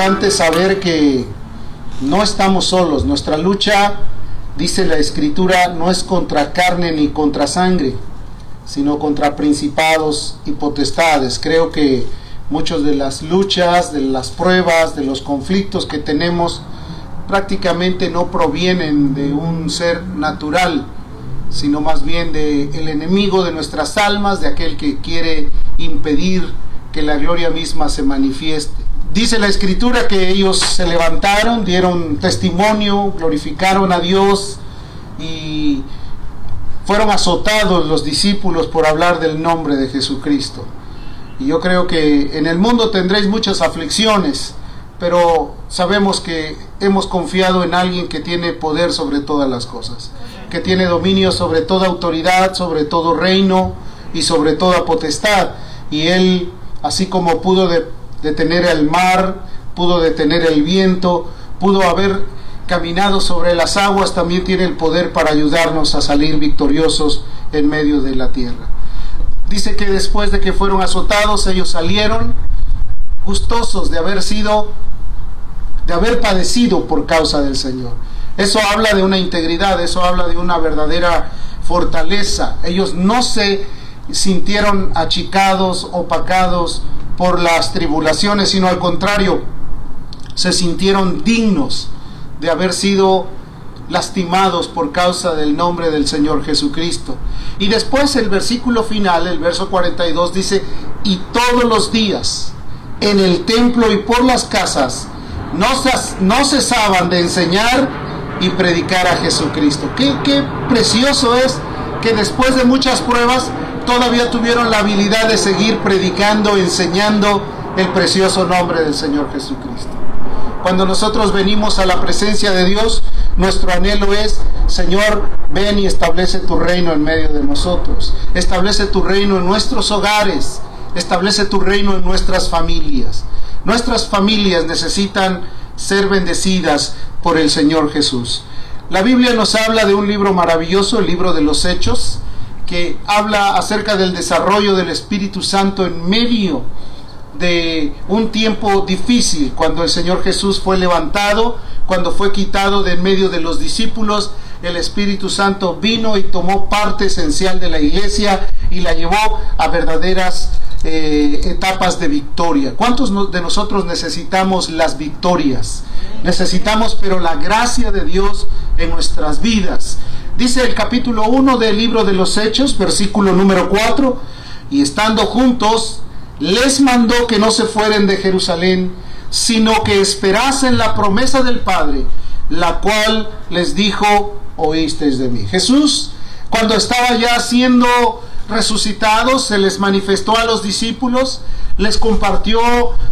[0.00, 1.26] importante saber que
[2.00, 3.04] no estamos solos.
[3.04, 3.96] Nuestra lucha,
[4.56, 7.94] dice la escritura, no es contra carne ni contra sangre,
[8.64, 11.38] sino contra principados y potestades.
[11.38, 12.06] Creo que
[12.48, 16.62] muchas de las luchas, de las pruebas, de los conflictos que tenemos
[17.28, 20.86] prácticamente no provienen de un ser natural,
[21.50, 26.54] sino más bien de el enemigo de nuestras almas, de aquel que quiere impedir
[26.90, 28.79] que la gloria misma se manifieste.
[29.12, 34.58] Dice la escritura que ellos se levantaron, dieron testimonio, glorificaron a Dios
[35.18, 35.82] y
[36.84, 40.64] fueron azotados los discípulos por hablar del nombre de Jesucristo.
[41.40, 44.54] Y yo creo que en el mundo tendréis muchas aflicciones,
[45.00, 50.12] pero sabemos que hemos confiado en alguien que tiene poder sobre todas las cosas,
[50.50, 53.74] que tiene dominio sobre toda autoridad, sobre todo reino
[54.14, 55.50] y sobre toda potestad.
[55.90, 57.68] Y Él, así como pudo
[58.22, 62.24] detener el mar, pudo detener el viento, pudo haber
[62.66, 68.00] caminado sobre las aguas, también tiene el poder para ayudarnos a salir victoriosos en medio
[68.00, 68.68] de la tierra.
[69.48, 72.34] Dice que después de que fueron azotados, ellos salieron
[73.24, 74.68] gustosos de haber sido
[75.86, 77.92] de haber padecido por causa del Señor.
[78.36, 81.32] Eso habla de una integridad, eso habla de una verdadera
[81.62, 82.58] fortaleza.
[82.62, 83.66] Ellos no se
[84.10, 86.82] sintieron achicados, opacados
[87.16, 89.42] por las tribulaciones, sino al contrario,
[90.34, 91.88] se sintieron dignos
[92.40, 93.26] de haber sido
[93.90, 97.16] lastimados por causa del nombre del Señor Jesucristo.
[97.58, 100.64] Y después el versículo final, el verso 42, dice,
[101.04, 102.52] y todos los días
[103.00, 105.08] en el templo y por las casas,
[105.52, 107.88] no, cesaban de enseñar
[108.40, 109.90] y predicar a Jesucristo.
[109.96, 111.58] Qué, qué precioso es
[112.00, 113.50] que después de muchas pruebas
[113.86, 117.42] todavía tuvieron la habilidad de seguir predicando, enseñando
[117.76, 119.90] el precioso nombre del Señor Jesucristo.
[120.62, 123.02] Cuando nosotros venimos a la presencia de Dios,
[123.36, 128.14] nuestro anhelo es, Señor, ven y establece tu reino en medio de nosotros.
[128.34, 130.60] Establece tu reino en nuestros hogares.
[130.94, 133.24] Establece tu reino en nuestras familias.
[133.64, 135.42] Nuestras familias necesitan
[135.76, 138.42] ser bendecidas por el Señor Jesús.
[138.90, 142.18] La Biblia nos habla de un libro maravilloso, el libro de los Hechos,
[142.70, 146.62] que habla acerca del desarrollo del Espíritu Santo en medio
[147.36, 153.02] de un tiempo difícil, cuando el Señor Jesús fue levantado, cuando fue quitado de en
[153.02, 154.30] medio de los discípulos,
[154.62, 159.66] el Espíritu Santo vino y tomó parte esencial de la iglesia y la llevó a
[159.66, 160.50] verdaderas
[160.84, 162.74] eh, etapas de victoria.
[162.76, 165.82] ¿Cuántos de nosotros necesitamos las victorias?
[166.22, 169.98] Necesitamos, pero la gracia de Dios en nuestras vidas.
[170.40, 174.18] Dice el capítulo 1 del libro de los Hechos, versículo número 4,
[174.70, 176.00] y estando juntos,
[176.38, 178.90] les mandó que no se fueren de Jerusalén,
[179.28, 182.06] sino que esperasen la promesa del Padre,
[182.48, 185.46] la cual les dijo, oísteis de mí.
[185.46, 186.12] Jesús,
[186.48, 187.86] cuando estaba ya siendo
[188.50, 191.40] resucitados, se les manifestó a los discípulos,
[191.78, 192.60] les compartió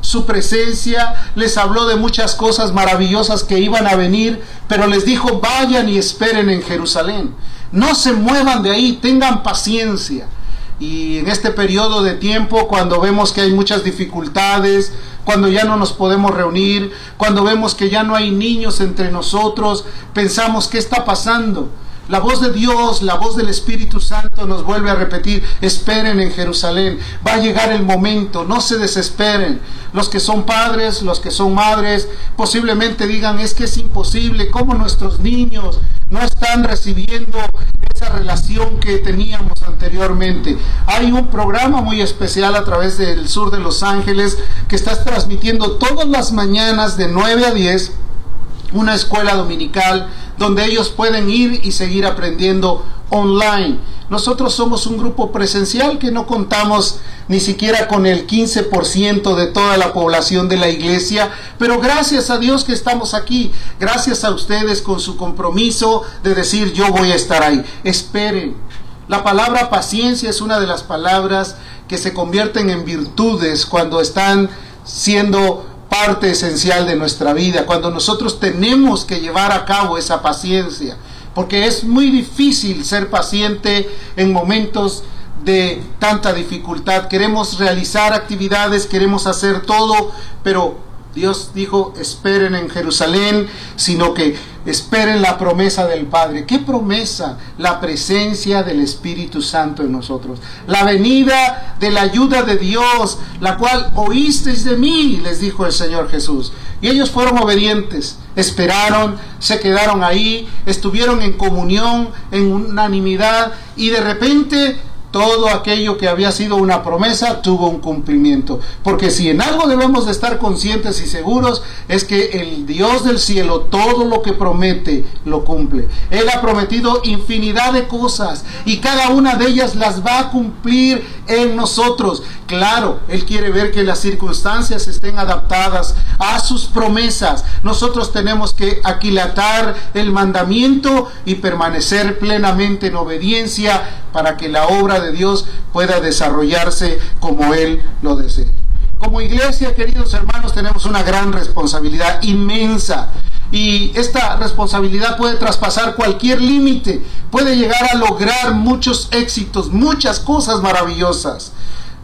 [0.01, 5.41] su presencia, les habló de muchas cosas maravillosas que iban a venir, pero les dijo,
[5.41, 7.35] vayan y esperen en Jerusalén.
[7.73, 10.27] No se muevan de ahí, tengan paciencia.
[10.81, 14.93] Y en este periodo de tiempo, cuando vemos que hay muchas dificultades,
[15.25, 19.85] cuando ya no nos podemos reunir, cuando vemos que ya no hay niños entre nosotros,
[20.15, 21.71] pensamos, ¿qué está pasando?
[22.09, 26.33] La voz de Dios, la voz del Espíritu Santo nos vuelve a repetir, esperen en
[26.33, 29.61] Jerusalén, va a llegar el momento, no se desesperen.
[29.93, 34.73] Los que son padres, los que son madres, posiblemente digan, es que es imposible, ¿cómo
[34.75, 37.39] nuestros niños no están recibiendo
[37.95, 40.57] esa relación que teníamos anteriormente?
[40.87, 45.73] Hay un programa muy especial a través del sur de Los Ángeles que está transmitiendo
[45.73, 47.93] todas las mañanas de 9 a 10
[48.73, 50.09] una escuela dominical
[50.39, 53.79] donde ellos pueden ir y seguir aprendiendo online.
[54.11, 59.77] Nosotros somos un grupo presencial que no contamos ni siquiera con el 15% de toda
[59.77, 64.81] la población de la iglesia, pero gracias a Dios que estamos aquí, gracias a ustedes
[64.81, 67.63] con su compromiso de decir yo voy a estar ahí.
[67.85, 68.57] Esperen.
[69.09, 71.57] La palabra paciencia es una de las palabras
[71.87, 74.49] que se convierten en virtudes cuando están
[74.85, 80.97] siendo parte esencial de nuestra vida, cuando nosotros tenemos que llevar a cabo esa paciencia,
[81.35, 85.05] porque es muy difícil ser paciente en momentos
[85.45, 87.09] de tanta dificultad.
[87.09, 90.13] Queremos realizar actividades, queremos hacer todo,
[90.43, 90.79] pero
[91.15, 94.37] Dios dijo, esperen en Jerusalén, sino que
[94.69, 96.45] Esperen la promesa del Padre.
[96.45, 97.39] ¿Qué promesa?
[97.57, 100.41] La presencia del Espíritu Santo en nosotros.
[100.67, 105.73] La venida de la ayuda de Dios, la cual oísteis de mí, les dijo el
[105.73, 106.53] Señor Jesús.
[106.83, 114.01] Y ellos fueron obedientes, esperaron, se quedaron ahí, estuvieron en comunión, en unanimidad, y de
[114.01, 114.79] repente
[115.11, 118.61] todo aquello que había sido una promesa tuvo un cumplimiento.
[118.83, 123.19] Porque si en algo debemos de estar conscientes y seguros es que el Dios del
[123.19, 125.89] cielo todo lo que promete lo cumple.
[126.11, 131.05] Él ha prometido infinidad de cosas y cada una de ellas las va a cumplir
[131.27, 132.23] en nosotros.
[132.47, 137.45] Claro, Él quiere ver que las circunstancias estén adaptadas a sus promesas.
[137.63, 144.98] Nosotros tenemos que aquilatar el mandamiento y permanecer plenamente en obediencia para que la obra
[145.01, 148.53] de Dios pueda desarrollarse como Él lo desee.
[148.99, 153.11] Como iglesia, queridos hermanos, tenemos una gran responsabilidad inmensa.
[153.51, 160.61] Y esta responsabilidad puede traspasar cualquier límite, puede llegar a lograr muchos éxitos, muchas cosas
[160.61, 161.53] maravillosas.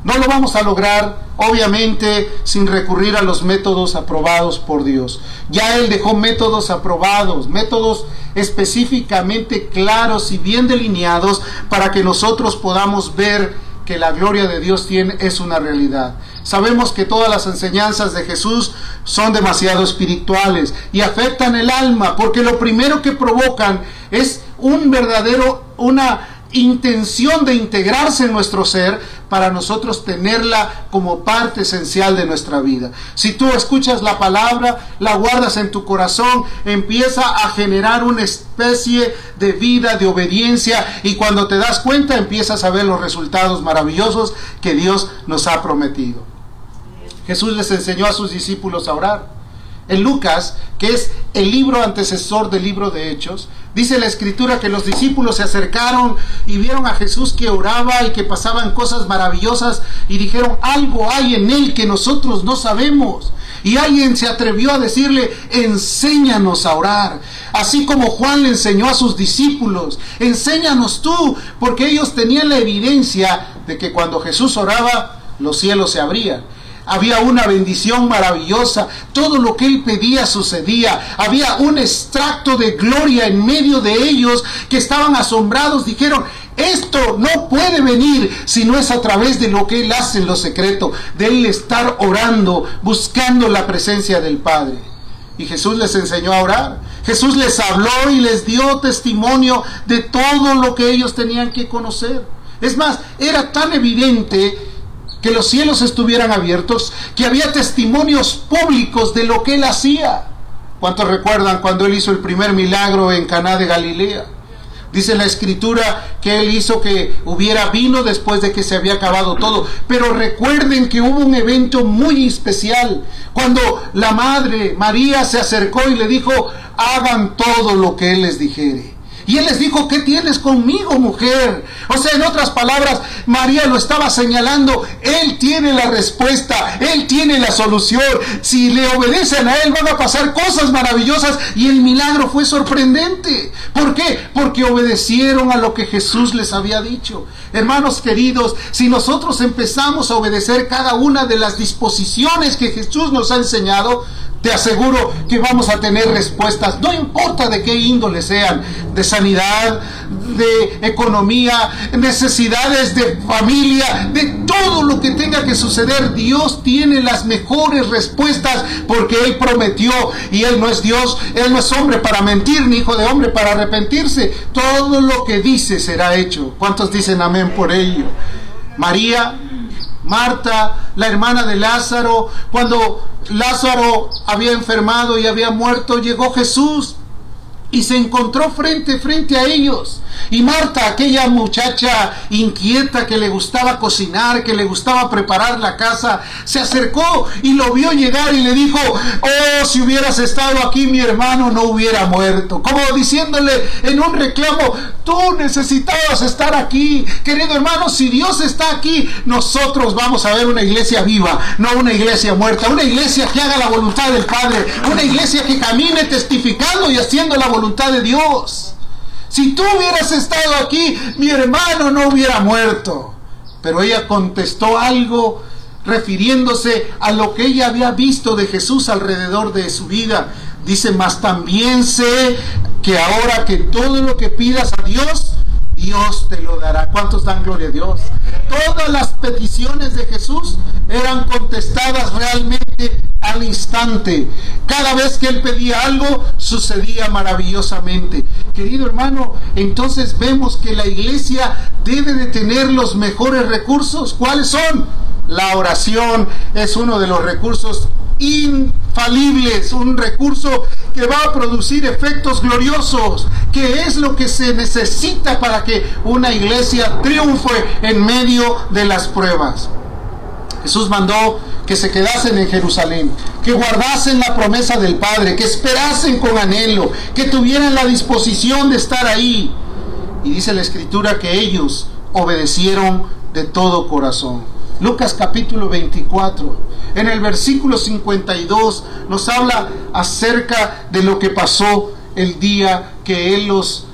[0.04, 5.20] No lo vamos a lograr, obviamente, sin recurrir a los métodos aprobados por Dios.
[5.48, 8.04] Ya Él dejó métodos aprobados, métodos
[8.34, 11.40] específicamente claros y bien delineados
[11.70, 16.14] para que nosotros podamos ver que la gloria de Dios tiene, es una realidad.
[16.42, 18.72] Sabemos que todas las enseñanzas de Jesús
[19.04, 25.64] son demasiado espirituales y afectan el alma, porque lo primero que provocan es un verdadero,
[25.76, 32.60] una intención de integrarse en nuestro ser para nosotros tenerla como parte esencial de nuestra
[32.60, 32.92] vida.
[33.14, 39.14] Si tú escuchas la palabra, la guardas en tu corazón, empieza a generar una especie
[39.38, 44.34] de vida, de obediencia y cuando te das cuenta empiezas a ver los resultados maravillosos
[44.60, 46.22] que Dios nos ha prometido.
[47.26, 49.43] Jesús les enseñó a sus discípulos a orar.
[49.86, 54.70] En Lucas, que es el libro antecesor del libro de Hechos, dice la escritura que
[54.70, 56.16] los discípulos se acercaron
[56.46, 61.34] y vieron a Jesús que oraba y que pasaban cosas maravillosas y dijeron, algo hay
[61.34, 63.32] en él que nosotros no sabemos.
[63.62, 67.20] Y alguien se atrevió a decirle, enséñanos a orar.
[67.52, 73.48] Así como Juan le enseñó a sus discípulos, enséñanos tú, porque ellos tenían la evidencia
[73.66, 76.53] de que cuando Jesús oraba, los cielos se abrían
[76.86, 83.26] había una bendición maravillosa, todo lo que él pedía sucedía, había un extracto de gloria
[83.26, 86.24] en medio de ellos que estaban asombrados, dijeron,
[86.56, 90.26] esto no puede venir si no es a través de lo que Él hace en
[90.26, 94.78] lo secreto, de Él estar orando, buscando la presencia del Padre.
[95.36, 96.80] Y Jesús les enseñó a orar.
[97.04, 102.24] Jesús les habló y les dio testimonio de todo lo que ellos tenían que conocer.
[102.60, 104.56] Es más, era tan evidente
[105.24, 110.26] que los cielos estuvieran abiertos, que había testimonios públicos de lo que él hacía.
[110.78, 114.26] ¿Cuántos recuerdan cuando él hizo el primer milagro en Caná de Galilea?
[114.92, 119.36] Dice la escritura que él hizo que hubiera vino después de que se había acabado
[119.36, 119.66] todo.
[119.88, 123.62] Pero recuerden que hubo un evento muy especial cuando
[123.94, 128.93] la madre María se acercó y le dijo, hagan todo lo que él les dijere.
[129.26, 131.64] Y él les dijo, ¿qué tienes conmigo, mujer?
[131.88, 137.38] O sea, en otras palabras, María lo estaba señalando, él tiene la respuesta, él tiene
[137.38, 138.02] la solución.
[138.42, 143.52] Si le obedecen a él, van a pasar cosas maravillosas y el milagro fue sorprendente.
[143.72, 144.28] ¿Por qué?
[144.34, 147.26] Porque obedecieron a lo que Jesús les había dicho.
[147.52, 153.30] Hermanos queridos, si nosotros empezamos a obedecer cada una de las disposiciones que Jesús nos
[153.30, 154.04] ha enseñado,
[154.44, 158.60] te aseguro que vamos a tener respuestas, no importa de qué índole sean,
[158.94, 159.80] de sanidad,
[160.36, 166.12] de economía, necesidades de familia, de todo lo que tenga que suceder.
[166.12, 169.92] Dios tiene las mejores respuestas porque Él prometió
[170.30, 173.30] y Él no es Dios, Él no es hombre para mentir, ni hijo de hombre
[173.30, 174.30] para arrepentirse.
[174.52, 176.54] Todo lo que dice será hecho.
[176.58, 178.04] ¿Cuántos dicen amén por ello?
[178.76, 179.38] María
[180.04, 186.96] Marta, la hermana de Lázaro, cuando Lázaro había enfermado y había muerto, llegó Jesús
[187.70, 190.00] y se encontró frente frente a ellos.
[190.30, 196.22] Y Marta, aquella muchacha inquieta que le gustaba cocinar, que le gustaba preparar la casa,
[196.44, 201.00] se acercó y lo vio llegar y le dijo, oh, si hubieras estado aquí mi
[201.00, 202.62] hermano no hubiera muerto.
[202.62, 203.52] Como diciéndole
[203.82, 207.04] en un reclamo, tú necesitabas estar aquí.
[207.24, 211.92] Querido hermano, si Dios está aquí, nosotros vamos a ver una iglesia viva, no una
[211.92, 216.90] iglesia muerta, una iglesia que haga la voluntad del Padre, una iglesia que camine testificando
[216.90, 218.73] y haciendo la voluntad de Dios.
[219.34, 223.14] Si tú hubieras estado aquí, mi hermano no hubiera muerto.
[223.62, 225.42] Pero ella contestó algo
[225.84, 230.32] refiriéndose a lo que ella había visto de Jesús alrededor de su vida.
[230.64, 232.38] Dice, mas también sé
[232.80, 235.32] que ahora que todo lo que pidas a Dios,
[235.74, 236.90] Dios te lo dará.
[236.90, 238.02] ¿Cuántos dan gloria a Dios?
[238.48, 242.63] Todas las peticiones de Jesús eran contestadas realmente
[243.20, 244.28] al instante.
[244.66, 248.24] Cada vez que él pedía algo, sucedía maravillosamente.
[248.52, 254.14] Querido hermano, entonces vemos que la iglesia debe de tener los mejores recursos.
[254.14, 254.86] ¿Cuáles son?
[255.28, 257.88] La oración es uno de los recursos
[258.18, 265.40] infalibles, un recurso que va a producir efectos gloriosos, que es lo que se necesita
[265.40, 269.68] para que una iglesia triunfe en medio de las pruebas.
[270.64, 273.10] Jesús mandó que se quedasen en Jerusalén,
[273.44, 278.76] que guardasen la promesa del Padre, que esperasen con anhelo, que tuvieran la disposición de
[278.76, 279.52] estar ahí.
[280.24, 283.04] Y dice la escritura que ellos obedecieron
[283.34, 284.42] de todo corazón.
[284.80, 286.56] Lucas capítulo 24,
[286.94, 293.48] en el versículo 52 nos habla acerca de lo que pasó el día que Él
[293.48, 293.84] los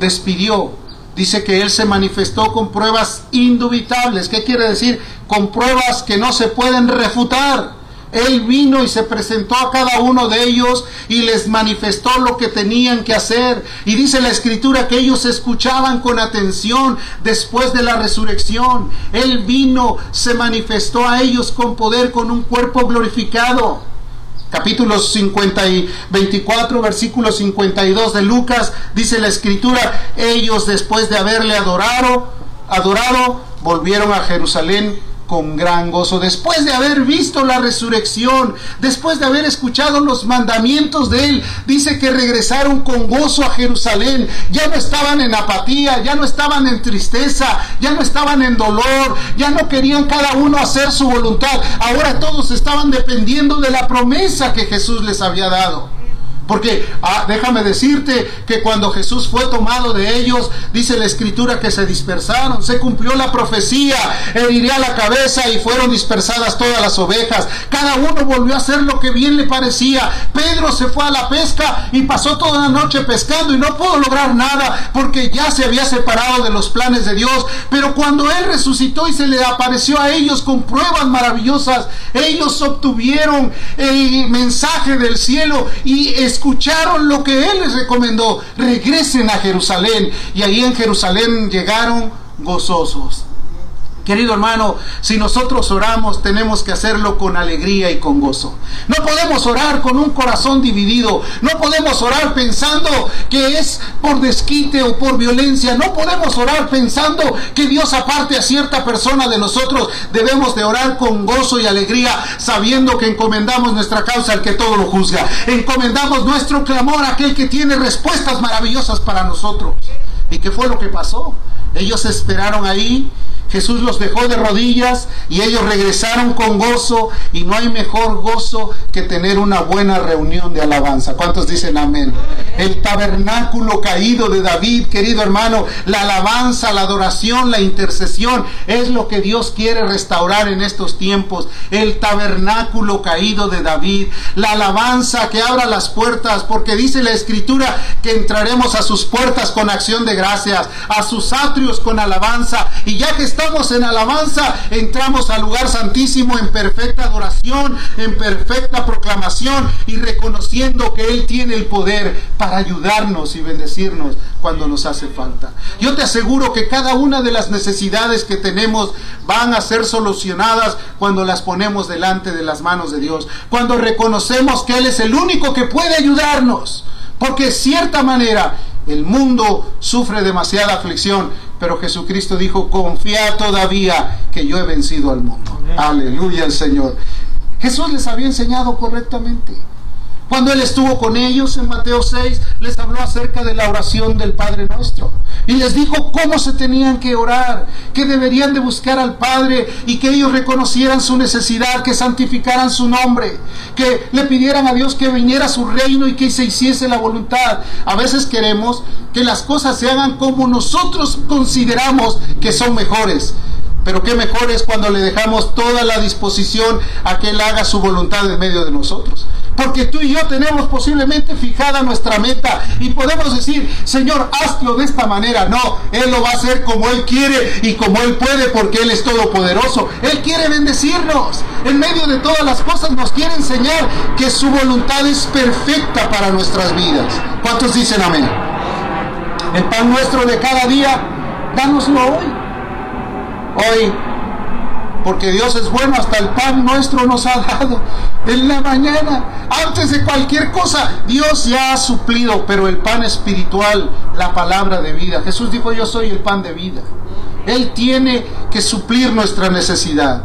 [0.00, 0.72] despidió.
[1.16, 4.28] Dice que Él se manifestó con pruebas indubitables.
[4.28, 5.00] ¿Qué quiere decir?
[5.26, 7.74] Con pruebas que no se pueden refutar.
[8.12, 12.48] Él vino y se presentó a cada uno de ellos y les manifestó lo que
[12.48, 13.64] tenían que hacer.
[13.84, 18.90] Y dice la escritura que ellos escuchaban con atención después de la resurrección.
[19.12, 23.95] Él vino, se manifestó a ellos con poder, con un cuerpo glorificado.
[24.50, 31.56] Capítulos 50 y 24, versículo 52 de Lucas, dice la escritura, ellos después de haberle
[31.56, 32.32] adorado,
[32.68, 39.26] adorado, volvieron a Jerusalén con gran gozo, después de haber visto la resurrección, después de
[39.26, 44.74] haber escuchado los mandamientos de Él, dice que regresaron con gozo a Jerusalén, ya no
[44.74, 49.68] estaban en apatía, ya no estaban en tristeza, ya no estaban en dolor, ya no
[49.68, 55.02] querían cada uno hacer su voluntad, ahora todos estaban dependiendo de la promesa que Jesús
[55.02, 55.96] les había dado.
[56.46, 61.70] Porque ah, déjame decirte que cuando Jesús fue tomado de ellos, dice la escritura que
[61.70, 63.96] se dispersaron, se cumplió la profecía,
[64.34, 67.48] heriría la cabeza y fueron dispersadas todas las ovejas.
[67.68, 70.10] Cada uno volvió a hacer lo que bien le parecía.
[70.32, 73.98] Pedro se fue a la pesca y pasó toda la noche pescando y no pudo
[73.98, 77.46] lograr nada porque ya se había separado de los planes de Dios.
[77.70, 83.52] Pero cuando Él resucitó y se le apareció a ellos con pruebas maravillosas, ellos obtuvieron
[83.76, 90.10] el mensaje del cielo y escucharon lo que Él les recomendó, regresen a Jerusalén.
[90.34, 93.25] Y ahí en Jerusalén llegaron gozosos.
[94.06, 98.54] Querido hermano, si nosotros oramos tenemos que hacerlo con alegría y con gozo.
[98.86, 101.22] No podemos orar con un corazón dividido.
[101.40, 105.74] No podemos orar pensando que es por desquite o por violencia.
[105.74, 109.88] No podemos orar pensando que Dios aparte a cierta persona de nosotros.
[110.12, 114.76] Debemos de orar con gozo y alegría sabiendo que encomendamos nuestra causa al que todo
[114.76, 115.28] lo juzga.
[115.48, 119.74] Encomendamos nuestro clamor a aquel que tiene respuestas maravillosas para nosotros.
[120.30, 121.34] ¿Y qué fue lo que pasó?
[121.74, 123.10] Ellos esperaron ahí
[123.50, 128.70] Jesús los dejó de rodillas y ellos regresaron con gozo y no hay mejor gozo
[128.92, 131.14] que tener una buena reunión de alabanza.
[131.14, 132.12] ¿Cuántos dicen amén?
[132.58, 139.08] El tabernáculo caído de David, querido hermano, la alabanza, la adoración, la intercesión es lo
[139.08, 141.48] que Dios quiere restaurar en estos tiempos.
[141.70, 147.76] El tabernáculo caído de David, la alabanza que abra las puertas, porque dice la escritura
[148.02, 152.96] que entraremos a sus puertas con acción de gracias, a sus atrios con alabanza y
[152.96, 159.70] ya que estamos en alabanza, entramos al lugar santísimo en perfecta adoración, en perfecta proclamación
[159.86, 165.50] y reconociendo que Él tiene el poder para ayudarnos y bendecirnos cuando nos hace falta.
[165.78, 168.92] Yo te aseguro que cada una de las necesidades que tenemos
[169.26, 174.62] van a ser solucionadas cuando las ponemos delante de las manos de Dios, cuando reconocemos
[174.62, 176.84] que Él es el único que puede ayudarnos.
[177.18, 184.46] Porque de cierta manera el mundo sufre demasiada aflicción, pero Jesucristo dijo, confía todavía que
[184.46, 185.60] yo he vencido al mundo.
[185.76, 186.96] Aleluya al Señor.
[187.58, 189.54] Jesús les había enseñado correctamente.
[190.28, 194.32] Cuando Él estuvo con ellos en Mateo 6, les habló acerca de la oración del
[194.32, 195.12] Padre nuestro.
[195.46, 199.98] Y les dijo cómo se tenían que orar, que deberían de buscar al Padre y
[199.98, 203.38] que ellos reconocieran su necesidad, que santificaran su nombre,
[203.76, 206.98] que le pidieran a Dios que viniera a su reino y que se hiciese la
[206.98, 207.60] voluntad.
[207.84, 213.34] A veces queremos que las cosas se hagan como nosotros consideramos que son mejores.
[213.84, 217.78] Pero qué mejor es cuando le dejamos toda la disposición a que Él haga su
[217.78, 219.26] voluntad en medio de nosotros.
[219.56, 224.84] Porque tú y yo tenemos posiblemente fijada nuestra meta y podemos decir, Señor, hazlo de
[224.84, 225.48] esta manera.
[225.48, 228.90] No, Él lo va a hacer como Él quiere y como Él puede porque Él
[228.90, 229.88] es todopoderoso.
[230.02, 231.42] Él quiere bendecirnos.
[231.64, 236.30] En medio de todas las cosas nos quiere enseñar que su voluntad es perfecta para
[236.30, 237.12] nuestras vidas.
[237.42, 238.28] ¿Cuántos dicen amén?
[239.54, 241.00] El pan nuestro de cada día,
[241.56, 242.26] dánoslo hoy.
[243.56, 243.92] Hoy
[245.06, 247.80] porque Dios es bueno, hasta el pan nuestro nos ha dado
[248.26, 249.46] en la mañana.
[249.64, 254.92] Antes de cualquier cosa, Dios ya ha suplido, pero el pan espiritual, la palabra de
[254.94, 255.22] vida.
[255.22, 256.80] Jesús dijo, yo soy el pan de vida.
[257.46, 260.24] Él tiene que suplir nuestra necesidad.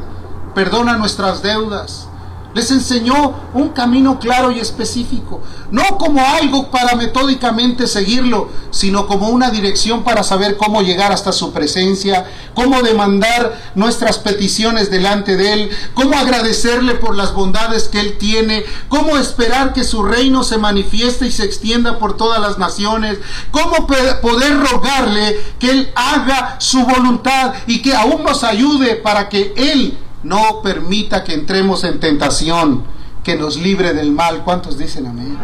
[0.56, 2.08] Perdona nuestras deudas
[2.54, 5.42] les enseñó un camino claro y específico,
[5.72, 11.32] no como algo para metódicamente seguirlo, sino como una dirección para saber cómo llegar hasta
[11.32, 18.00] su presencia, cómo demandar nuestras peticiones delante de Él, cómo agradecerle por las bondades que
[18.00, 22.58] Él tiene, cómo esperar que su reino se manifieste y se extienda por todas las
[22.58, 23.18] naciones,
[23.52, 29.54] cómo poder rogarle que Él haga su voluntad y que aún nos ayude para que
[29.56, 32.84] Él no permita que entremos en tentación,
[33.24, 34.44] que nos libre del mal.
[34.44, 35.38] ¿Cuántos dicen amén?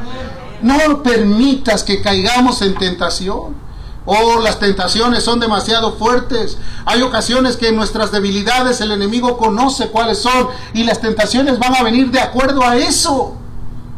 [0.62, 3.68] No permitas que caigamos en tentación.
[4.10, 6.58] Oh, las tentaciones son demasiado fuertes.
[6.86, 11.76] Hay ocasiones que en nuestras debilidades el enemigo conoce cuáles son y las tentaciones van
[11.76, 13.36] a venir de acuerdo a eso.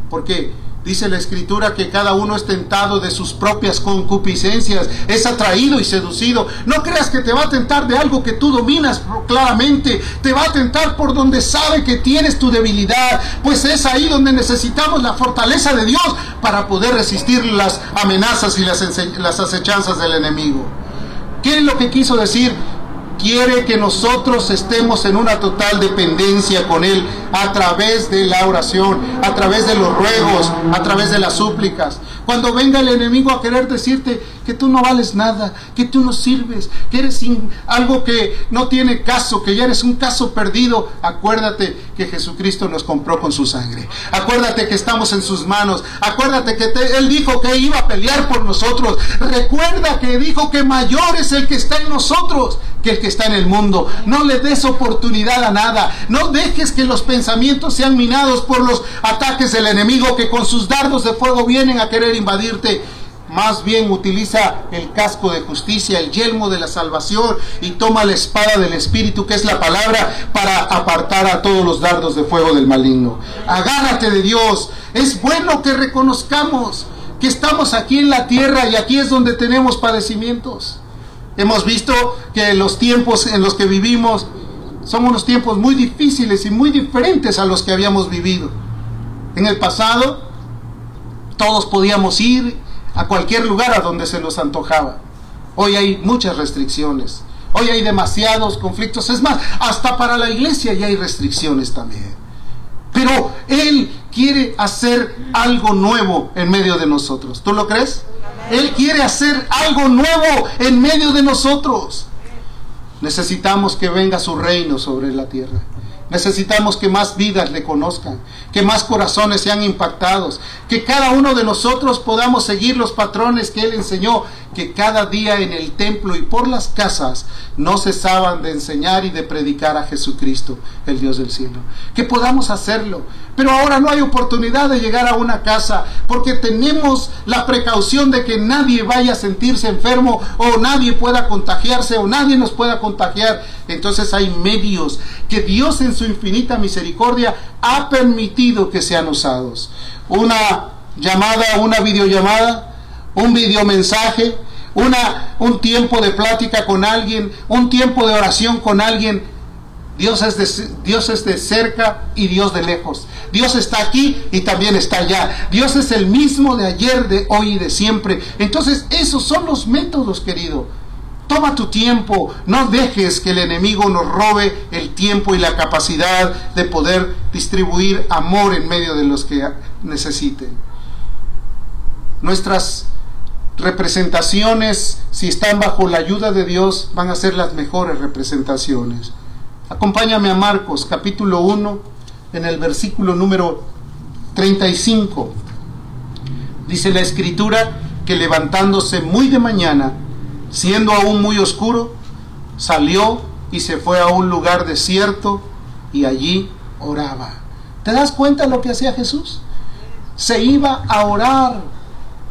[0.09, 0.51] Porque
[0.89, 5.84] Dice la escritura que cada uno es tentado de sus propias concupiscencias, es atraído y
[5.84, 6.48] seducido.
[6.65, 10.46] No creas que te va a tentar de algo que tú dominas claramente, te va
[10.46, 15.13] a tentar por donde sabe que tienes tu debilidad, pues es ahí donde necesitamos la
[15.13, 16.01] fortaleza de Dios
[16.41, 18.81] para poder resistir las amenazas y las,
[19.19, 20.65] las acechanzas del enemigo.
[21.43, 22.51] ¿Qué es lo que quiso decir?
[23.20, 29.00] Quiere que nosotros estemos en una total dependencia con Él a través de la oración,
[29.22, 32.00] a través de los ruegos, a través de las súplicas.
[32.29, 36.13] Cuando venga el enemigo a querer decirte que tú no vales nada, que tú no
[36.13, 37.25] sirves, que eres
[37.65, 42.83] algo que no tiene caso, que ya eres un caso perdido, acuérdate que Jesucristo nos
[42.83, 43.89] compró con su sangre.
[44.12, 45.83] Acuérdate que estamos en sus manos.
[46.01, 49.00] Acuérdate que Él dijo que iba a pelear por nosotros.
[49.19, 53.25] Recuerda que dijo que mayor es el que está en nosotros que el que está
[53.25, 53.88] en el mundo.
[54.05, 55.94] No le des oportunidad a nada.
[56.07, 60.68] No dejes que los pensamientos sean minados por los ataques del enemigo que con sus
[60.68, 62.82] dardos de fuego vienen a querer invadirte.
[63.29, 68.14] Más bien utiliza el casco de justicia, el yelmo de la salvación y toma la
[68.14, 72.55] espada del Espíritu, que es la palabra, para apartar a todos los dardos de fuego
[72.55, 73.20] del maligno.
[73.48, 74.72] Agárrate de Dios.
[74.96, 76.88] Es bueno que reconozcamos
[77.20, 80.79] que estamos aquí en la tierra y aquí es donde tenemos padecimientos.
[81.38, 81.94] Hemos visto
[82.34, 84.25] que los tiempos en los que vivimos
[84.84, 88.50] son unos tiempos muy difíciles y muy diferentes a los que habíamos vivido.
[89.36, 90.28] En el pasado
[91.40, 92.58] todos podíamos ir
[92.94, 94.98] a cualquier lugar a donde se nos antojaba.
[95.56, 97.22] Hoy hay muchas restricciones.
[97.54, 99.10] Hoy hay demasiados conflictos.
[99.10, 102.14] Es más, hasta para la iglesia ya hay restricciones también.
[102.92, 107.42] Pero Él quiere hacer algo nuevo en medio de nosotros.
[107.42, 108.04] ¿Tú lo crees?
[108.52, 112.08] Él quiere hacer algo nuevo en medio de nosotros.
[113.00, 115.62] Necesitamos que venga su reino sobre la tierra.
[116.09, 118.19] Necesitamos que más vidas le conozcan,
[118.51, 123.61] que más corazones sean impactados, que cada uno de nosotros podamos seguir los patrones que
[123.61, 127.25] Él enseñó, que cada día en el templo y por las casas
[127.57, 131.59] no cesaban de enseñar y de predicar a Jesucristo, el Dios del cielo.
[131.94, 133.03] Que podamos hacerlo.
[133.35, 138.25] Pero ahora no hay oportunidad de llegar a una casa porque tenemos la precaución de
[138.25, 143.44] que nadie vaya a sentirse enfermo o nadie pueda contagiarse o nadie nos pueda contagiar.
[143.68, 149.70] Entonces hay medios que Dios en su infinita misericordia ha permitido que sean usados.
[150.09, 152.70] Una llamada, una videollamada,
[153.15, 154.35] un videomensaje,
[154.75, 159.24] una, un tiempo de plática con alguien, un tiempo de oración con alguien.
[159.98, 163.05] Dios es, de, Dios es de cerca y Dios de lejos.
[163.33, 165.50] Dios está aquí y también está allá.
[165.51, 168.22] Dios es el mismo de ayer, de hoy y de siempre.
[168.39, 170.67] Entonces, esos son los métodos, querido.
[171.27, 176.53] Toma tu tiempo, no dejes que el enemigo nos robe el tiempo y la capacidad
[176.55, 179.48] de poder distribuir amor en medio de los que
[179.83, 180.50] necesiten.
[182.22, 182.87] Nuestras
[183.59, 189.13] representaciones, si están bajo la ayuda de Dios, van a ser las mejores representaciones.
[189.69, 191.79] Acompáñame a Marcos capítulo 1
[192.33, 193.63] en el versículo número
[194.33, 195.33] 35.
[196.67, 199.93] Dice la escritura que levantándose muy de mañana,
[200.50, 201.95] siendo aún muy oscuro,
[202.57, 205.41] salió y se fue a un lugar desierto
[205.93, 207.33] y allí oraba.
[207.83, 209.41] ¿Te das cuenta lo que hacía Jesús?
[210.19, 211.61] se iba a orar,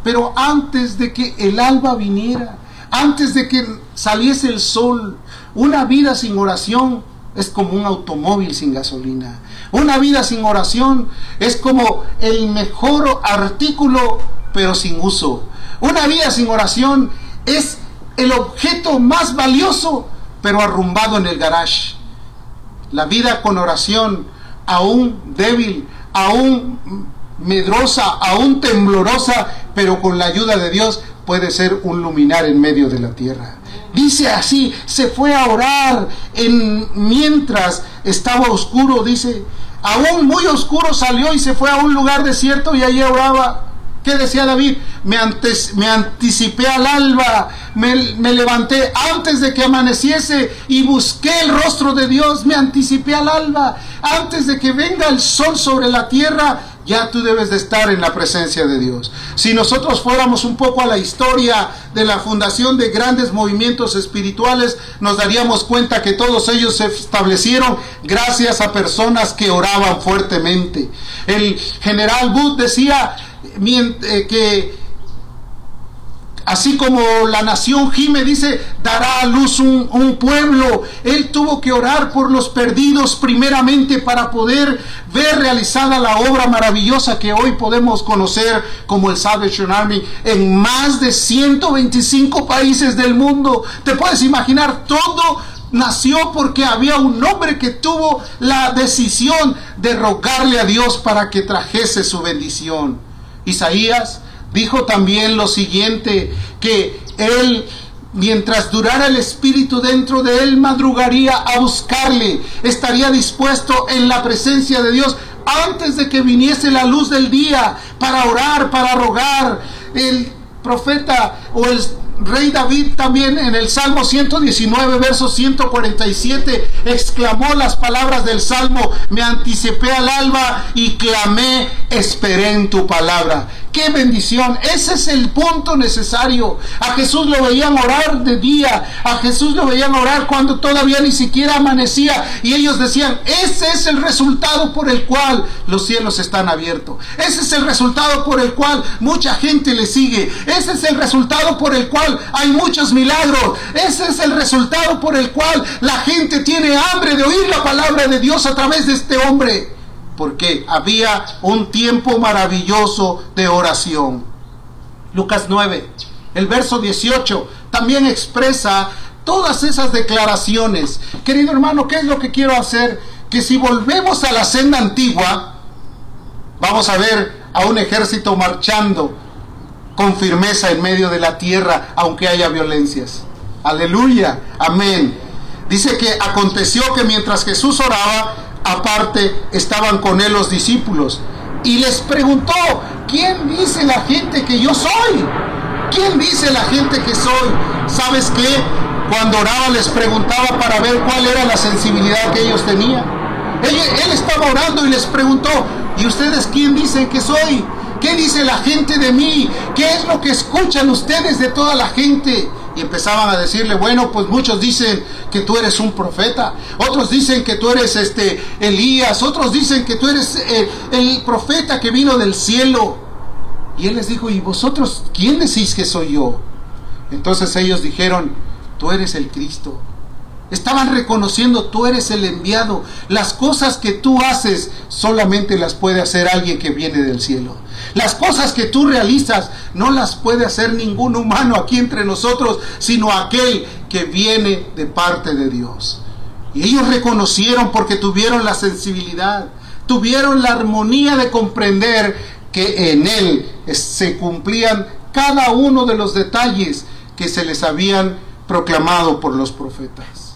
[0.02, 2.58] pero antes de que el alba viniera,
[2.90, 5.18] antes de que saliese el sol,
[5.54, 7.02] una vida sin oración
[7.34, 9.38] es como un automóvil sin gasolina.
[9.70, 11.08] Una vida sin oración
[11.38, 14.18] es como el mejor artículo
[14.52, 15.44] pero sin uso.
[15.80, 17.11] Una vida sin oración
[17.44, 17.78] es
[18.16, 20.08] el objeto más valioso
[20.42, 21.94] pero arrumbado en el garage.
[22.90, 24.26] La vida con oración,
[24.66, 26.78] aún débil, aún
[27.38, 32.88] medrosa, aún temblorosa, pero con la ayuda de Dios puede ser un luminar en medio
[32.88, 33.58] de la tierra.
[33.94, 39.44] Dice así, se fue a orar en, mientras estaba oscuro, dice,
[39.80, 43.66] aún muy oscuro salió y se fue a un lugar desierto y allí oraba.
[44.02, 44.78] ¿Qué decía David?
[45.04, 45.16] Me,
[45.76, 51.94] me anticipé al alba, me, me, levanté antes de que amaneciese y busqué el rostro
[51.94, 56.67] de Dios, me anticipé al alba, antes de que venga el sol sobre la tierra,
[56.88, 59.12] ya tú debes de estar en la presencia de Dios.
[59.35, 64.79] Si nosotros fuéramos un poco a la historia de la fundación de grandes movimientos espirituales,
[64.98, 70.88] nos daríamos cuenta que todos ellos se establecieron gracias a personas que oraban fuertemente.
[71.27, 74.74] El general Booth decía eh, que
[76.48, 80.82] Así como la nación gime, dice, dará a luz un, un, pueblo.
[81.04, 84.82] Él tuvo que orar por los perdidos primeramente para poder
[85.12, 91.00] ver realizada la obra maravillosa que hoy podemos conocer como el Salvation Army en más
[91.00, 93.64] de 125 países del mundo.
[93.84, 100.58] Te puedes imaginar todo nació porque había un hombre que tuvo la decisión de rogarle
[100.58, 102.98] a Dios para que trajese su bendición.
[103.44, 107.66] Isaías Dijo también lo siguiente, que él,
[108.12, 114.82] mientras durara el Espíritu dentro de él, madrugaría a buscarle, estaría dispuesto en la presencia
[114.82, 115.16] de Dios
[115.66, 119.61] antes de que viniese la luz del día para orar, para rogar.
[119.94, 120.32] El
[120.62, 121.78] profeta o el
[122.20, 129.22] rey David también en el Salmo 119, verso 147, exclamó las palabras del Salmo, me
[129.22, 133.48] anticipé al alba y clamé, esperé en tu palabra.
[133.72, 134.59] ¡Qué bendición!
[134.74, 136.59] Ese es el punto necesario.
[136.81, 141.12] A Jesús lo veían orar de día, a Jesús lo veían orar cuando todavía ni
[141.12, 146.48] siquiera amanecía y ellos decían, ese es el resultado por el cual los cielos están
[146.48, 146.96] abiertos.
[147.18, 150.33] Ese es el resultado por el cual mucha gente le sigue.
[150.46, 153.59] Ese es el resultado por el cual hay muchos milagros.
[153.74, 158.07] Ese es el resultado por el cual la gente tiene hambre de oír la palabra
[158.09, 159.77] de Dios a través de este hombre.
[160.18, 164.24] Porque había un tiempo maravilloso de oración.
[165.14, 165.88] Lucas 9,
[166.35, 168.90] el verso 18, también expresa
[169.24, 171.00] todas esas declaraciones.
[171.24, 173.00] Querido hermano, ¿qué es lo que quiero hacer?
[173.31, 175.54] Que si volvemos a la senda antigua,
[176.61, 179.16] vamos a ver a un ejército marchando
[179.94, 183.22] con firmeza en medio de la tierra, aunque haya violencias.
[183.62, 185.16] Aleluya, amén.
[185.68, 191.21] Dice que aconteció que mientras Jesús oraba, aparte estaban con él los discípulos.
[191.64, 192.53] Y les preguntó,
[193.09, 195.25] ¿quién dice la gente que yo soy?
[195.90, 197.49] ¿Quién dice la gente que soy?
[197.87, 198.49] ¿Sabes qué?
[199.11, 203.05] Cuando oraba les preguntaba para ver cuál era la sensibilidad que ellos tenían.
[203.62, 205.51] Él, él estaba orando y les preguntó,
[205.97, 207.64] ¿y ustedes quién dicen que soy?
[208.01, 209.51] ¿Qué dice la gente de mí?
[209.75, 212.49] ¿Qué es lo que escuchan ustedes de toda la gente?
[212.78, 217.42] Y empezaban a decirle, bueno, pues muchos dicen que tú eres un profeta, otros dicen
[217.42, 222.16] que tú eres este Elías, otros dicen que tú eres el, el profeta que vino
[222.16, 222.98] del cielo.
[223.76, 226.40] Y él les dijo, ¿y vosotros quién decís que soy yo?
[227.10, 228.32] Entonces ellos dijeron,
[228.78, 229.80] tú eres el Cristo.
[230.50, 232.82] Estaban reconociendo, tú eres el enviado.
[233.08, 237.56] Las cosas que tú haces solamente las puede hacer alguien que viene del cielo.
[237.94, 243.12] Las cosas que tú realizas no las puede hacer ningún humano aquí entre nosotros, sino
[243.12, 246.00] aquel que viene de parte de Dios.
[246.54, 249.48] Y ellos reconocieron porque tuvieron la sensibilidad,
[249.87, 252.16] tuvieron la armonía de comprender
[252.52, 259.20] que en Él se cumplían cada uno de los detalles que se les habían proclamado
[259.20, 260.27] por los profetas.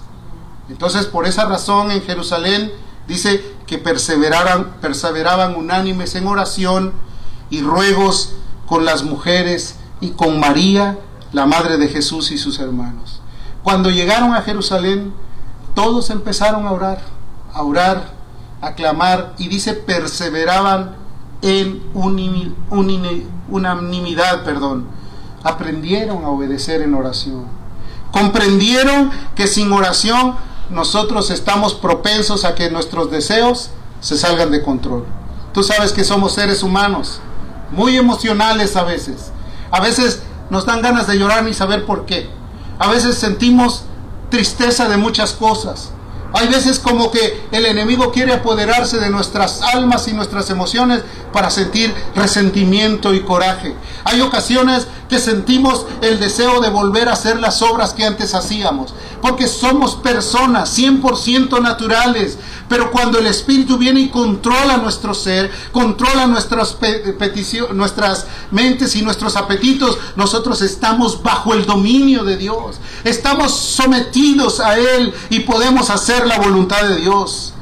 [0.73, 2.73] Entonces, por esa razón en Jerusalén
[3.07, 6.95] dice que perseveraban unánimes en oración
[7.51, 8.33] y ruegos
[8.67, 10.99] con las mujeres y con María,
[11.33, 13.21] la madre de Jesús y sus hermanos.
[13.63, 15.13] Cuando llegaron a Jerusalén,
[15.75, 17.03] todos empezaron a orar,
[17.53, 18.15] a orar,
[18.63, 20.97] a clamar y dice perseveraban
[21.43, 21.83] en
[23.51, 24.87] unanimidad, perdón.
[25.45, 27.45] Aprendieron a obedecer en oración.
[28.11, 30.37] Comprendieron que sin oración
[30.70, 33.70] nosotros estamos propensos a que nuestros deseos
[34.01, 35.05] se salgan de control.
[35.53, 37.20] Tú sabes que somos seres humanos
[37.70, 39.33] muy emocionales a veces.
[39.70, 42.29] A veces nos dan ganas de llorar ni saber por qué.
[42.79, 43.85] A veces sentimos
[44.31, 45.90] tristeza de muchas cosas.
[46.35, 51.51] Hay veces como que el enemigo quiere apoderarse de nuestras almas y nuestras emociones para
[51.51, 53.75] sentir resentimiento y coraje.
[54.05, 58.94] Hay ocasiones que sentimos el deseo de volver a hacer las obras que antes hacíamos,
[59.20, 66.27] porque somos personas 100% naturales, pero cuando el Espíritu viene y controla nuestro ser, controla
[66.27, 66.79] nuestras
[67.75, 72.81] nuestras mentes y nuestros apetitos, nosotros estamos bajo el dominio de Dios.
[73.05, 77.53] Estamos sometidos a Él y podemos hacer la voluntad de Dios.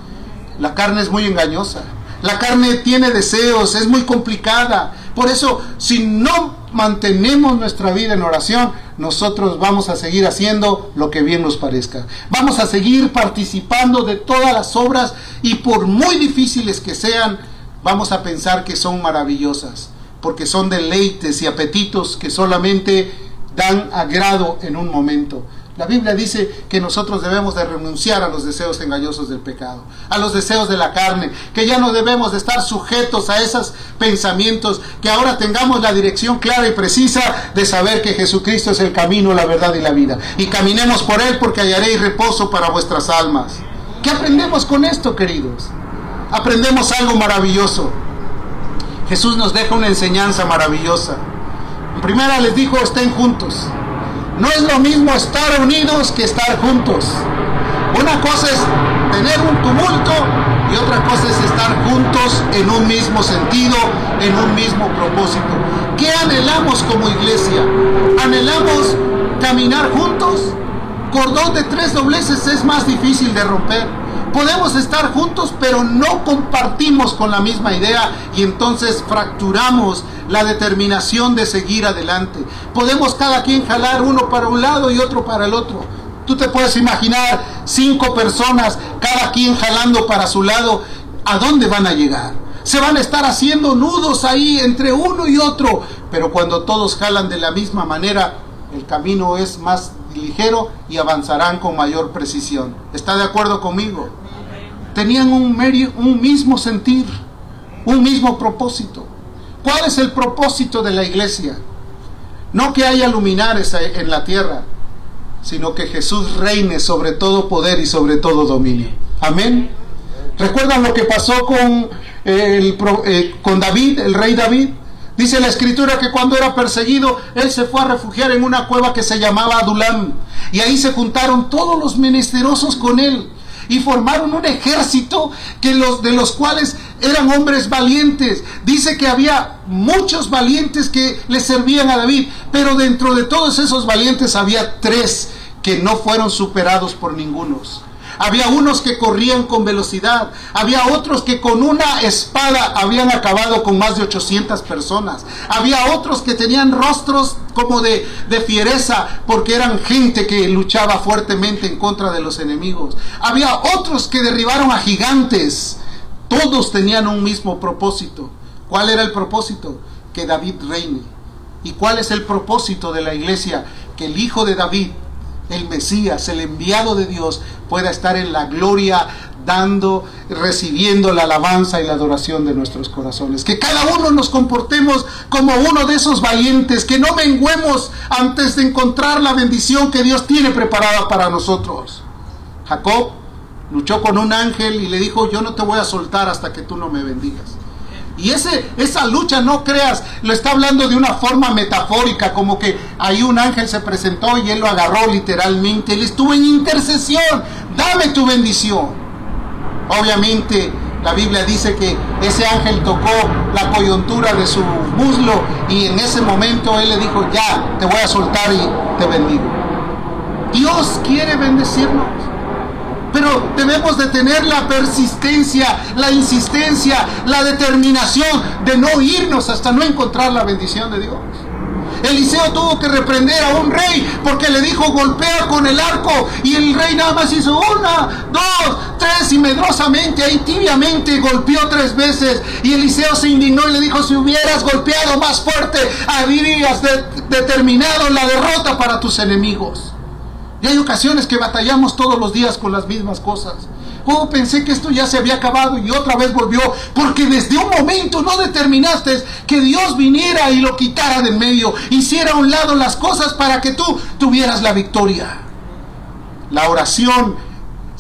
[0.60, 1.82] La carne es muy engañosa.
[2.22, 4.94] La carne tiene deseos, es muy complicada.
[5.14, 11.10] Por eso, si no mantenemos nuestra vida en oración, nosotros vamos a seguir haciendo lo
[11.10, 12.06] que bien nos parezca.
[12.28, 17.38] Vamos a seguir participando de todas las obras y por muy difíciles que sean,
[17.82, 23.12] vamos a pensar que son maravillosas, porque son deleites y apetitos que solamente
[23.56, 25.46] dan agrado en un momento.
[25.76, 30.18] La Biblia dice que nosotros debemos de renunciar a los deseos engañosos del pecado, a
[30.18, 34.80] los deseos de la carne, que ya no debemos de estar sujetos a esos pensamientos,
[35.00, 39.32] que ahora tengamos la dirección clara y precisa de saber que Jesucristo es el camino,
[39.32, 40.18] la verdad y la vida.
[40.36, 43.54] Y caminemos por Él porque hallaréis reposo para vuestras almas.
[44.02, 45.68] ¿Qué aprendemos con esto, queridos?
[46.30, 47.90] Aprendemos algo maravilloso.
[49.08, 51.16] Jesús nos deja una enseñanza maravillosa.
[51.94, 53.66] En primera les dijo, estén juntos.
[54.40, 57.04] No es lo mismo estar unidos que estar juntos.
[57.94, 58.58] Una cosa es
[59.12, 60.12] tener un tumulto
[60.72, 63.76] y otra cosa es estar juntos en un mismo sentido,
[64.18, 65.44] en un mismo propósito.
[65.98, 67.62] ¿Qué anhelamos como iglesia?
[68.24, 68.96] ¿Anhelamos
[69.42, 70.54] caminar juntos?
[71.12, 73.99] Cordón de tres dobleces es más difícil de romper.
[74.32, 81.34] Podemos estar juntos, pero no compartimos con la misma idea y entonces fracturamos la determinación
[81.34, 82.38] de seguir adelante.
[82.72, 85.84] Podemos cada quien jalar uno para un lado y otro para el otro.
[86.26, 90.82] Tú te puedes imaginar cinco personas, cada quien jalando para su lado.
[91.24, 92.34] ¿A dónde van a llegar?
[92.62, 95.82] Se van a estar haciendo nudos ahí entre uno y otro.
[96.10, 98.34] Pero cuando todos jalan de la misma manera,
[98.72, 102.74] el camino es más ligero y avanzarán con mayor precisión.
[102.92, 104.08] ¿Está de acuerdo conmigo?
[104.94, 105.56] Tenían un,
[105.96, 107.06] un mismo sentir,
[107.84, 109.06] un mismo propósito.
[109.62, 111.58] ¿Cuál es el propósito de la iglesia?
[112.52, 114.62] No que haya luminares en la tierra,
[115.42, 118.88] sino que Jesús reine sobre todo poder y sobre todo dominio.
[119.20, 119.70] Amén.
[120.38, 121.90] ¿Recuerdan lo que pasó con,
[122.24, 124.70] el, eh, con David, el rey David?
[125.16, 128.94] Dice la escritura que cuando era perseguido, él se fue a refugiar en una cueva
[128.94, 130.14] que se llamaba Adulam.
[130.50, 133.28] Y ahí se juntaron todos los menesterosos con él
[133.70, 135.30] y formaron un ejército
[135.60, 138.42] que los, de los cuales eran hombres valientes.
[138.64, 143.86] Dice que había muchos valientes que le servían a David, pero dentro de todos esos
[143.86, 145.30] valientes había tres
[145.62, 147.82] que no fueron superados por ningunos.
[148.22, 150.30] Había unos que corrían con velocidad.
[150.52, 155.24] Había otros que con una espada habían acabado con más de 800 personas.
[155.48, 161.66] Había otros que tenían rostros como de, de fiereza porque eran gente que luchaba fuertemente
[161.66, 162.94] en contra de los enemigos.
[163.20, 165.78] Había otros que derribaron a gigantes.
[166.28, 168.28] Todos tenían un mismo propósito.
[168.68, 169.80] ¿Cuál era el propósito?
[170.12, 171.00] Que David reine.
[171.64, 173.64] ¿Y cuál es el propósito de la iglesia?
[173.96, 174.90] Que el hijo de David
[175.50, 179.06] el Mesías, el enviado de Dios, pueda estar en la gloria,
[179.44, 183.44] dando, recibiendo la alabanza y la adoración de nuestros corazones.
[183.44, 188.68] Que cada uno nos comportemos como uno de esos valientes, que no menguemos antes de
[188.68, 192.02] encontrar la bendición que Dios tiene preparada para nosotros.
[192.66, 193.12] Jacob
[193.72, 196.62] luchó con un ángel y le dijo, yo no te voy a soltar hasta que
[196.62, 197.59] tú no me bendigas.
[198.20, 202.78] Y ese, esa lucha, no creas, lo está hablando de una forma metafórica, como que
[202.98, 205.94] ahí un ángel se presentó y él lo agarró literalmente.
[205.94, 207.42] Él estuvo en intercesión,
[207.76, 208.88] dame tu bendición.
[209.88, 213.10] Obviamente la Biblia dice que ese ángel tocó
[213.54, 215.32] la coyuntura de su muslo
[215.68, 219.42] y en ese momento él le dijo, ya, te voy a soltar y te bendigo.
[220.52, 222.19] Dios quiere bendecirnos.
[223.12, 229.82] Pero debemos de tener la persistencia, la insistencia, la determinación de no irnos hasta no
[229.82, 231.18] encontrar la bendición de Dios.
[232.02, 236.54] Eliseo tuvo que reprender a un rey porque le dijo golpea con el arco y
[236.54, 242.42] el rey nada más hizo una, dos, tres y medrosamente, ahí tibiamente golpeó tres veces
[242.62, 246.80] y Eliseo se indignó y le dijo si hubieras golpeado más fuerte habrías
[247.28, 249.89] determinado la derrota para tus enemigos.
[250.62, 253.54] Y hay ocasiones que batallamos todos los días con las mismas cosas.
[254.06, 256.60] Oh, pensé que esto ya se había acabado y otra vez volvió.
[256.94, 261.74] Porque desde un momento no determinaste que Dios viniera y lo quitara de medio.
[261.90, 265.42] Hiciera a un lado las cosas para que tú tuvieras la victoria.
[266.50, 267.36] La oración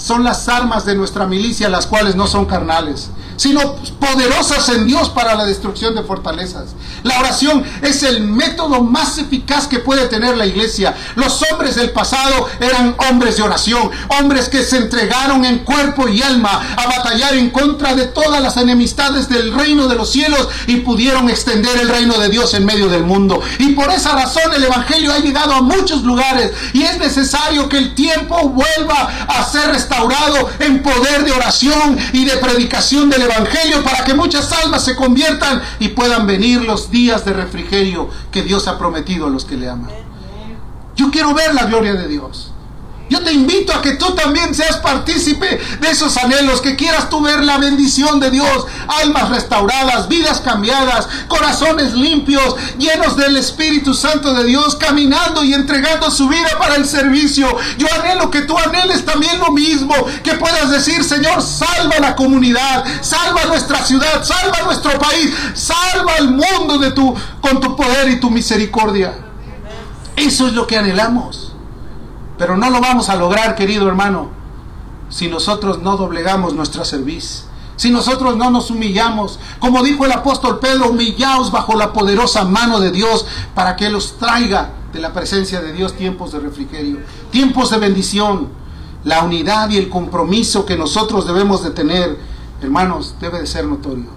[0.00, 5.10] son las armas de nuestra milicia, las cuales no son carnales, sino poderosas en Dios
[5.10, 6.70] para la destrucción de fortalezas.
[7.02, 10.94] La oración es el método más eficaz que puede tener la iglesia.
[11.16, 16.22] Los hombres del pasado eran hombres de oración, hombres que se entregaron en cuerpo y
[16.22, 20.76] alma a batallar en contra de todas las enemistades del reino de los cielos y
[20.76, 23.40] pudieron extender el reino de Dios en medio del mundo.
[23.58, 27.78] Y por esa razón el Evangelio ha llegado a muchos lugares y es necesario que
[27.78, 29.89] el tiempo vuelva a ser restaurado
[30.60, 35.60] en poder de oración y de predicación del Evangelio para que muchas almas se conviertan
[35.78, 39.68] y puedan venir los días de refrigerio que Dios ha prometido a los que le
[39.68, 39.90] aman.
[40.96, 42.49] Yo quiero ver la gloria de Dios.
[43.10, 47.20] Yo te invito a que tú también seas partícipe de esos anhelos, que quieras tú
[47.20, 54.32] ver la bendición de Dios, almas restauradas, vidas cambiadas, corazones limpios, llenos del Espíritu Santo
[54.32, 57.48] de Dios, caminando y entregando su vida para el servicio.
[57.78, 59.92] Yo anhelo que tú anheles también lo mismo,
[60.22, 66.28] que puedas decir, Señor, salva la comunidad, salva nuestra ciudad, salva nuestro país, salva el
[66.30, 69.14] mundo de tu con tu poder y tu misericordia.
[70.14, 71.49] Eso es lo que anhelamos.
[72.40, 74.30] Pero no lo vamos a lograr, querido hermano,
[75.10, 77.44] si nosotros no doblegamos nuestra cerviz.
[77.76, 82.80] Si nosotros no nos humillamos, como dijo el apóstol Pedro, humillaos bajo la poderosa mano
[82.80, 87.00] de Dios para que los traiga de la presencia de Dios tiempos de refrigerio,
[87.30, 88.48] tiempos de bendición.
[89.04, 92.18] La unidad y el compromiso que nosotros debemos de tener,
[92.62, 94.08] hermanos, debe de ser notorio.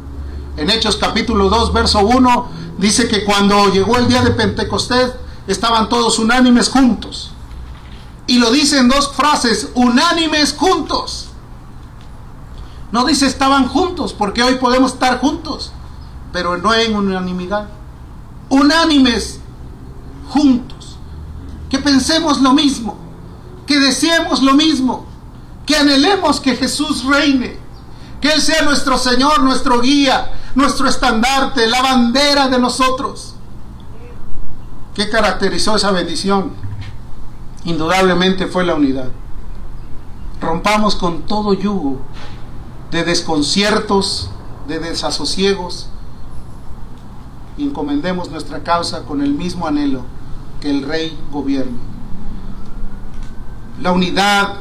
[0.56, 5.12] En Hechos capítulo 2, verso 1, dice que cuando llegó el día de Pentecostés,
[5.46, 7.33] estaban todos unánimes juntos.
[8.28, 11.30] Y lo dice en dos frases, unánimes juntos.
[12.92, 15.72] No dice estaban juntos, porque hoy podemos estar juntos,
[16.32, 17.68] pero no en unanimidad.
[18.50, 19.40] Unánimes
[20.30, 20.98] juntos.
[21.70, 22.98] Que pensemos lo mismo,
[23.66, 25.06] que deseemos lo mismo,
[25.66, 27.58] que anhelemos que Jesús reine,
[28.22, 33.36] que Él sea nuestro Señor, nuestro guía, nuestro estandarte, la bandera de nosotros.
[34.94, 36.54] ¿Qué caracterizó esa bendición?
[37.66, 39.10] Indudablemente fue la unidad.
[40.42, 42.00] Rompamos con todo yugo
[42.92, 44.30] de desconciertos,
[44.68, 45.90] de desasosiegos.
[47.58, 50.04] Encomendemos nuestra causa con el mismo anhelo
[50.60, 51.78] que el rey gobierne.
[53.82, 54.56] La unidad,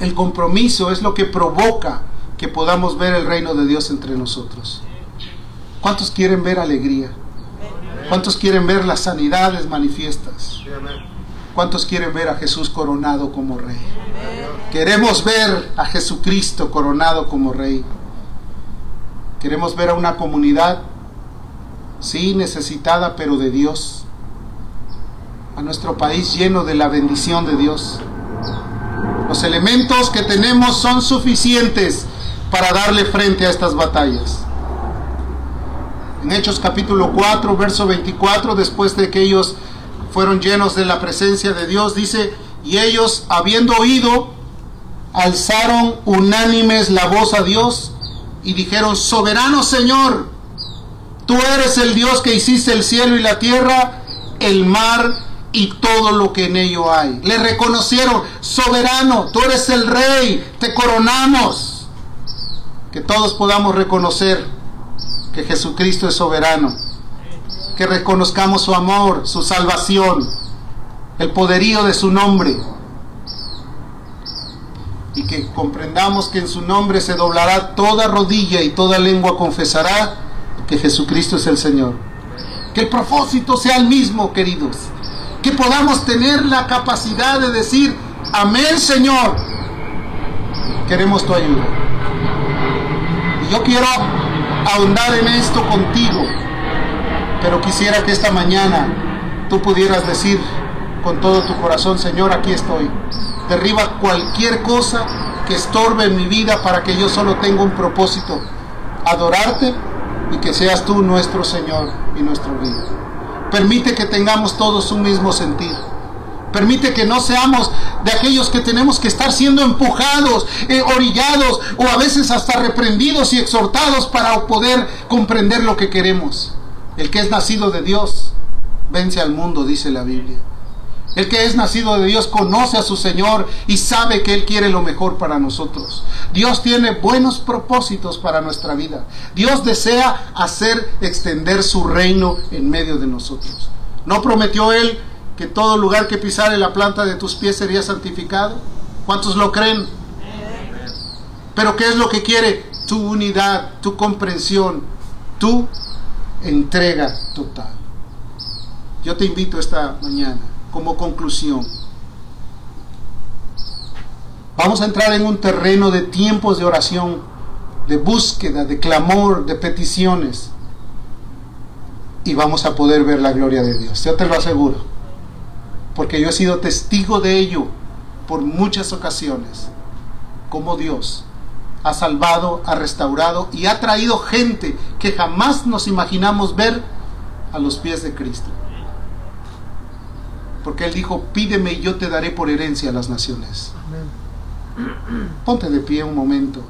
[0.00, 2.02] el compromiso es lo que provoca
[2.36, 4.82] que podamos ver el reino de Dios entre nosotros.
[5.80, 7.12] ¿Cuántos quieren ver alegría?
[8.08, 10.62] ¿Cuántos quieren ver las sanidades manifiestas?
[11.54, 13.76] ¿Cuántos quieren ver a Jesús coronado como rey?
[14.70, 17.84] Queremos ver a Jesucristo coronado como rey.
[19.38, 20.82] Queremos ver a una comunidad,
[22.00, 24.04] sí, necesitada, pero de Dios.
[25.54, 28.00] A nuestro país lleno de la bendición de Dios.
[29.28, 32.06] Los elementos que tenemos son suficientes
[32.50, 34.38] para darle frente a estas batallas.
[36.22, 39.56] En Hechos capítulo 4, verso 24, después de que ellos
[40.12, 44.30] fueron llenos de la presencia de Dios, dice, y ellos, habiendo oído,
[45.12, 47.92] alzaron unánimes la voz a Dios
[48.44, 50.28] y dijeron, soberano Señor,
[51.26, 54.02] tú eres el Dios que hiciste el cielo y la tierra,
[54.40, 55.12] el mar
[55.52, 57.20] y todo lo que en ello hay.
[57.22, 61.86] Le reconocieron, soberano, tú eres el rey, te coronamos.
[62.90, 64.46] Que todos podamos reconocer
[65.34, 66.91] que Jesucristo es soberano
[67.76, 70.28] que reconozcamos su amor, su salvación,
[71.18, 72.56] el poderío de su nombre
[75.14, 80.16] y que comprendamos que en su nombre se doblará toda rodilla y toda lengua confesará
[80.66, 81.94] que Jesucristo es el Señor.
[82.74, 84.76] Que el propósito sea el mismo, queridos.
[85.42, 87.94] Que podamos tener la capacidad de decir,
[88.32, 89.36] amén Señor,
[90.88, 91.64] queremos tu ayuda.
[93.46, 93.86] Y yo quiero
[94.64, 96.21] ahondar en esto contigo
[97.42, 100.40] pero quisiera que esta mañana tú pudieras decir
[101.02, 102.88] con todo tu corazón, Señor, aquí estoy.
[103.48, 105.04] Derriba cualquier cosa
[105.46, 108.40] que estorbe mi vida para que yo solo tenga un propósito,
[109.04, 109.74] adorarte
[110.30, 112.72] y que seas tú nuestro Señor y nuestro Rey.
[113.50, 115.74] Permite que tengamos todos un mismo sentir.
[116.52, 117.70] Permite que no seamos
[118.04, 123.32] de aquellos que tenemos que estar siendo empujados, eh, orillados o a veces hasta reprendidos
[123.32, 126.54] y exhortados para poder comprender lo que queremos.
[126.96, 128.32] El que es nacido de Dios
[128.90, 130.38] vence al mundo, dice la Biblia.
[131.14, 134.70] El que es nacido de Dios conoce a su Señor y sabe que Él quiere
[134.70, 136.04] lo mejor para nosotros.
[136.32, 139.04] Dios tiene buenos propósitos para nuestra vida.
[139.34, 143.68] Dios desea hacer extender su reino en medio de nosotros.
[144.06, 144.98] ¿No prometió Él
[145.36, 148.56] que todo lugar que pisare la planta de tus pies sería santificado?
[149.04, 149.86] ¿Cuántos lo creen?
[151.54, 152.64] Pero ¿qué es lo que quiere?
[152.86, 154.82] Tu unidad, tu comprensión,
[155.38, 155.68] tu
[156.44, 157.70] entrega total.
[159.04, 160.38] Yo te invito esta mañana
[160.70, 161.66] como conclusión.
[164.56, 167.22] Vamos a entrar en un terreno de tiempos de oración,
[167.88, 170.50] de búsqueda, de clamor, de peticiones.
[172.24, 174.04] Y vamos a poder ver la gloria de Dios.
[174.04, 174.76] Yo te lo aseguro.
[175.94, 177.66] Porque yo he sido testigo de ello
[178.28, 179.68] por muchas ocasiones.
[180.48, 181.24] Como Dios
[181.82, 186.82] ha salvado, ha restaurado y ha traído gente que jamás nos imaginamos ver
[187.52, 188.48] a los pies de Cristo.
[190.64, 193.72] Porque Él dijo, pídeme y yo te daré por herencia a las naciones.
[195.44, 196.60] Ponte de pie un momento.